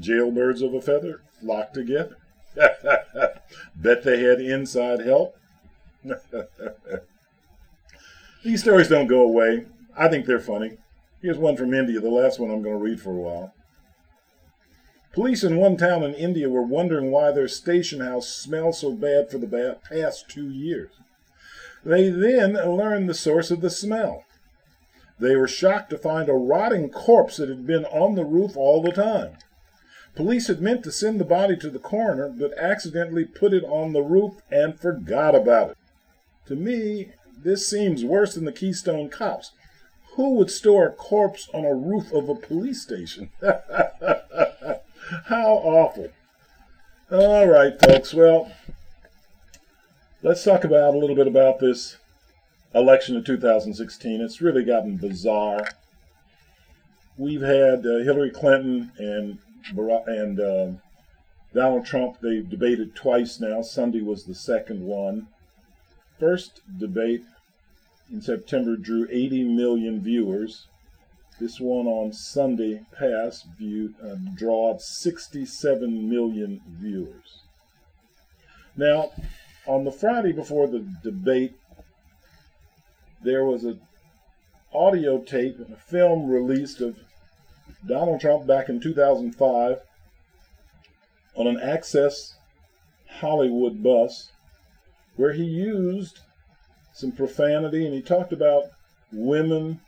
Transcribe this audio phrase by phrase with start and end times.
[0.00, 2.16] jailbirds of a feather flock together.
[3.76, 5.36] Bet they had inside help.
[8.44, 9.66] These stories don't go away.
[9.98, 10.78] I think they're funny.
[11.20, 13.52] Here's one from India, the last one I'm going to read for a while.
[15.12, 19.28] Police in one town in India were wondering why their station house smelled so bad
[19.28, 20.92] for the past two years.
[21.84, 24.24] They then learned the source of the smell.
[25.18, 28.80] They were shocked to find a rotting corpse that had been on the roof all
[28.80, 29.32] the time.
[30.14, 33.92] Police had meant to send the body to the coroner, but accidentally put it on
[33.92, 35.76] the roof and forgot about it.
[36.46, 39.52] To me, this seems worse than the Keystone Cops.
[40.18, 43.30] Who would store a corpse on a roof of a police station?
[45.26, 46.08] How awful.
[47.08, 48.12] All right, folks.
[48.12, 48.50] Well,
[50.20, 51.98] let's talk about a little bit about this
[52.74, 54.20] election of 2016.
[54.20, 55.68] It's really gotten bizarre.
[57.16, 59.38] We've had uh, Hillary Clinton and
[59.72, 60.80] Barack, and uh,
[61.54, 62.18] Donald Trump.
[62.20, 63.62] They've debated twice now.
[63.62, 65.28] Sunday was the second one.
[66.18, 67.22] First debate
[68.12, 70.66] in September drew 80 million viewers.
[71.40, 77.42] This one on Sunday past viewed uh, drawed 67 million viewers.
[78.76, 79.12] Now,
[79.66, 81.54] on the Friday before the debate,
[83.22, 83.80] there was an
[84.72, 86.98] audio tape and a film released of
[87.86, 89.80] Donald Trump back in 2005
[91.34, 92.34] on an Access
[93.08, 94.30] Hollywood bus
[95.16, 96.20] where he used
[96.98, 98.72] some profanity, and he talked about
[99.12, 99.78] women,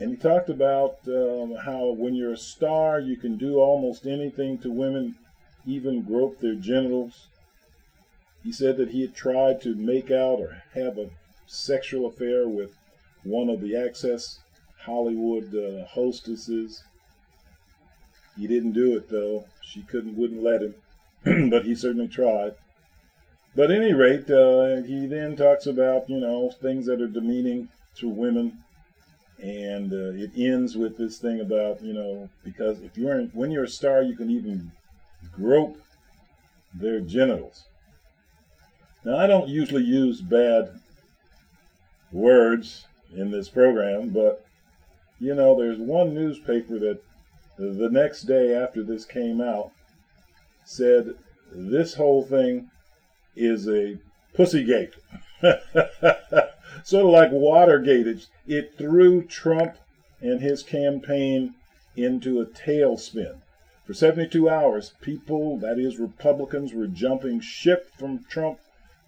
[0.00, 4.56] and he talked about um, how when you're a star, you can do almost anything
[4.56, 5.16] to women,
[5.66, 7.26] even grope their genitals.
[8.42, 11.10] He said that he had tried to make out or have a
[11.46, 12.74] sexual affair with
[13.22, 14.38] one of the Access
[14.86, 16.82] Hollywood uh, hostesses.
[18.38, 19.44] He didn't do it though.
[19.60, 22.54] She couldn't, wouldn't let him, but he certainly tried.
[23.58, 27.68] But at any rate, uh, he then talks about, you know, things that are demeaning
[27.96, 28.62] to women.
[29.42, 33.50] And uh, it ends with this thing about, you know, because if you're in, when
[33.50, 34.70] you're a star, you can even
[35.32, 35.76] grope
[36.72, 37.64] their genitals.
[39.04, 40.78] Now, I don't usually use bad
[42.12, 44.46] words in this program, but,
[45.18, 47.00] you know, there's one newspaper that
[47.58, 49.72] the next day after this came out
[50.64, 51.14] said
[51.52, 52.70] this whole thing
[53.38, 53.98] is a
[54.36, 54.94] pussygate.
[56.84, 58.06] sort of like Watergate.
[58.06, 59.76] It, it threw Trump
[60.20, 61.54] and his campaign
[61.96, 63.36] into a tailspin.
[63.86, 68.58] For 72 hours, people, that is, Republicans, were jumping ship from Trump.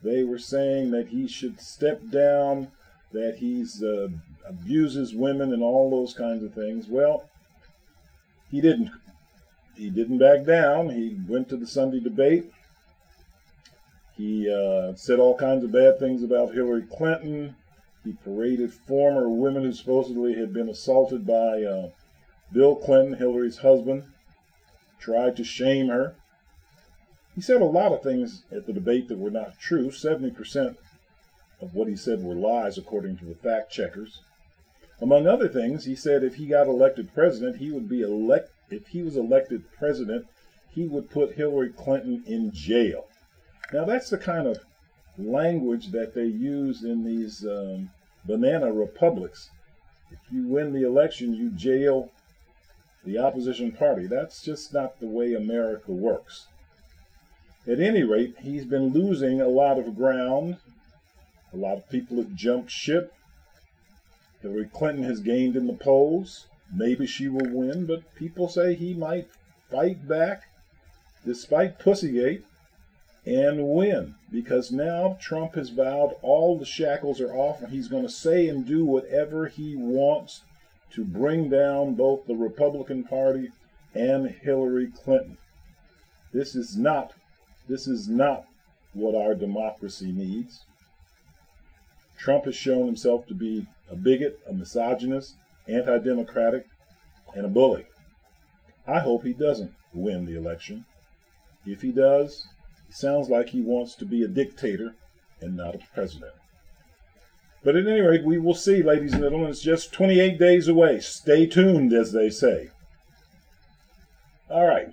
[0.02, 2.68] They were saying that he should step down,
[3.12, 4.08] that he uh,
[4.48, 6.86] abuses women, and all those kinds of things.
[6.88, 7.28] Well,
[8.50, 8.90] he didn't
[9.76, 10.90] he didn't back down.
[10.90, 12.50] He went to the Sunday debate.
[14.20, 17.56] He uh, said all kinds of bad things about Hillary Clinton.
[18.04, 21.88] He paraded former women who supposedly had been assaulted by uh,
[22.52, 24.04] Bill Clinton, Hillary's husband,
[24.98, 26.16] tried to shame her.
[27.34, 29.88] He said a lot of things at the debate that were not true.
[29.88, 30.76] 70%
[31.62, 34.20] of what he said were lies, according to the fact checkers.
[35.00, 38.50] Among other things, he said if he got elected president, he would be elect.
[38.68, 40.26] If he was elected president,
[40.68, 43.06] he would put Hillary Clinton in jail.
[43.72, 44.58] Now that's the kind of
[45.16, 47.90] language that they use in these um,
[48.24, 49.50] banana republics.
[50.10, 52.10] If you win the election, you jail
[53.04, 54.06] the opposition party.
[54.06, 56.48] That's just not the way America works.
[57.66, 60.56] At any rate, he's been losing a lot of ground.
[61.52, 63.12] A lot of people have jumped ship.
[64.42, 66.46] Hillary Clinton has gained in the polls.
[66.72, 69.28] Maybe she will win, but people say he might
[69.70, 70.44] fight back
[71.24, 72.42] despite Pussygate
[73.26, 78.02] and win because now Trump has vowed all the shackles are off and he's going
[78.02, 80.42] to say and do whatever he wants
[80.90, 83.50] to bring down both the Republican Party
[83.94, 85.36] and Hillary Clinton.
[86.32, 87.12] This is not
[87.68, 88.46] this is not
[88.94, 90.64] what our democracy needs.
[92.18, 95.36] Trump has shown himself to be a bigot, a misogynist,
[95.68, 96.66] anti democratic,
[97.34, 97.86] and a bully.
[98.86, 100.84] I hope he doesn't win the election.
[101.64, 102.46] If he does,
[102.90, 104.94] sounds like he wants to be a dictator
[105.40, 106.32] and not a president.
[107.62, 109.50] But at any rate, we will see, ladies and gentlemen.
[109.50, 111.00] It's just 28 days away.
[111.00, 112.70] Stay tuned, as they say.
[114.48, 114.92] All right.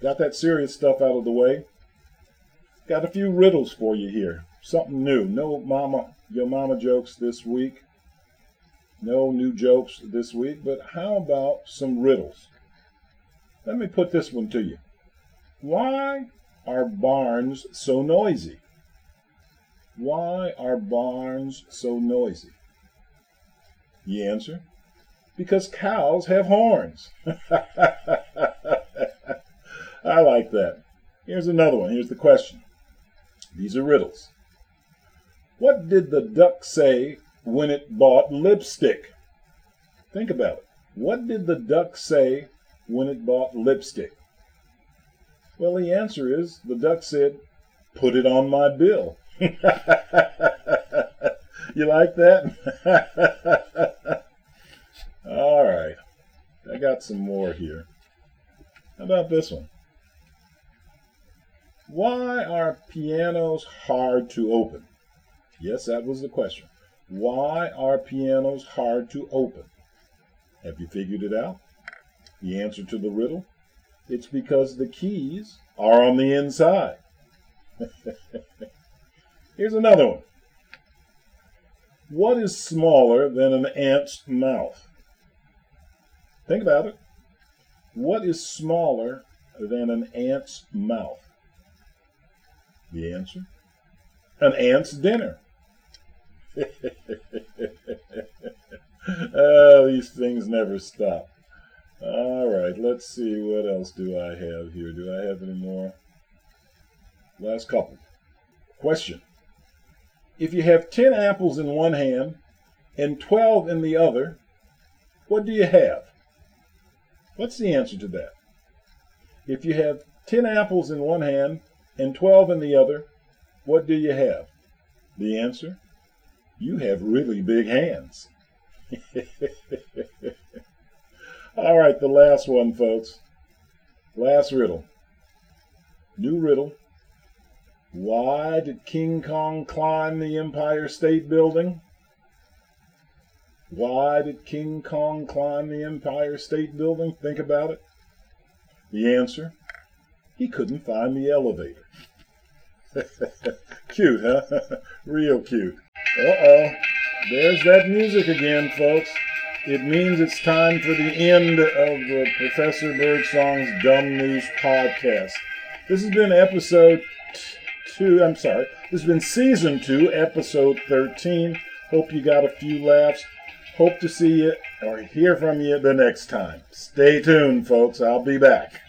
[0.00, 1.64] Got that serious stuff out of the way.
[2.86, 4.44] Got a few riddles for you here.
[4.60, 5.24] Something new.
[5.24, 7.82] No mama, your mama jokes this week.
[9.00, 12.48] No new jokes this week, but how about some riddles?
[13.64, 14.78] Let me put this one to you.
[15.60, 16.26] Why
[16.66, 18.58] are barns so noisy?
[19.96, 22.50] Why are barns so noisy?
[24.06, 24.62] The answer?
[25.36, 27.10] Because cows have horns.
[30.04, 30.82] I like that.
[31.26, 31.90] Here's another one.
[31.90, 32.62] Here's the question.
[33.56, 34.30] These are riddles.
[35.58, 39.12] What did the duck say when it bought lipstick?
[40.12, 40.66] Think about it.
[40.94, 42.48] What did the duck say
[42.86, 44.12] when it bought lipstick?
[45.62, 47.38] Well, the answer is the duck said,
[47.94, 49.16] Put it on my bill.
[49.38, 49.54] you
[51.86, 52.56] like that?
[55.24, 55.94] All right.
[56.68, 57.86] I got some more here.
[58.98, 59.68] How about this one?
[61.86, 64.82] Why are pianos hard to open?
[65.60, 66.66] Yes, that was the question.
[67.08, 69.62] Why are pianos hard to open?
[70.64, 71.60] Have you figured it out?
[72.40, 73.46] The answer to the riddle?
[74.08, 76.96] It's because the keys are on the inside.
[79.56, 80.22] Here's another one.
[82.08, 84.86] What is smaller than an ant's mouth?
[86.46, 86.98] Think about it.
[87.94, 89.24] What is smaller
[89.58, 91.26] than an ant's mouth?
[92.92, 93.46] The answer?
[94.40, 95.38] An ant's dinner.
[99.34, 101.28] oh, these things never stop.
[102.62, 104.92] Right, let's see what else do I have here.
[104.92, 105.94] Do I have any more?
[107.40, 107.98] Last couple.
[108.78, 109.20] Question.
[110.38, 112.36] If you have 10 apples in one hand
[112.96, 114.38] and 12 in the other,
[115.26, 116.04] what do you have?
[117.34, 118.30] What's the answer to that?
[119.48, 121.62] If you have 10 apples in one hand
[121.98, 123.06] and 12 in the other,
[123.64, 124.46] what do you have?
[125.18, 125.78] The answer?
[126.60, 128.28] You have really big hands.
[131.92, 133.20] Right, the last one, folks.
[134.16, 134.86] Last riddle.
[136.16, 136.72] New riddle.
[137.92, 141.82] Why did King Kong climb the Empire State Building?
[143.68, 147.14] Why did King Kong climb the Empire State Building?
[147.20, 147.82] Think about it.
[148.90, 149.52] The answer
[150.38, 151.84] he couldn't find the elevator.
[153.88, 154.60] cute, huh?
[155.04, 155.76] Real cute.
[156.18, 156.70] Uh-oh.
[157.28, 159.10] There's that music again, folks.
[159.64, 165.30] It means it's time for the end of the Professor Birdsong's Dumb News podcast.
[165.88, 167.00] This has been episode
[167.94, 168.24] two.
[168.24, 168.66] I'm sorry.
[168.90, 171.60] This has been season two, episode 13.
[171.90, 173.24] Hope you got a few laughs.
[173.76, 176.62] Hope to see you or hear from you the next time.
[176.72, 178.00] Stay tuned, folks.
[178.00, 178.80] I'll be back.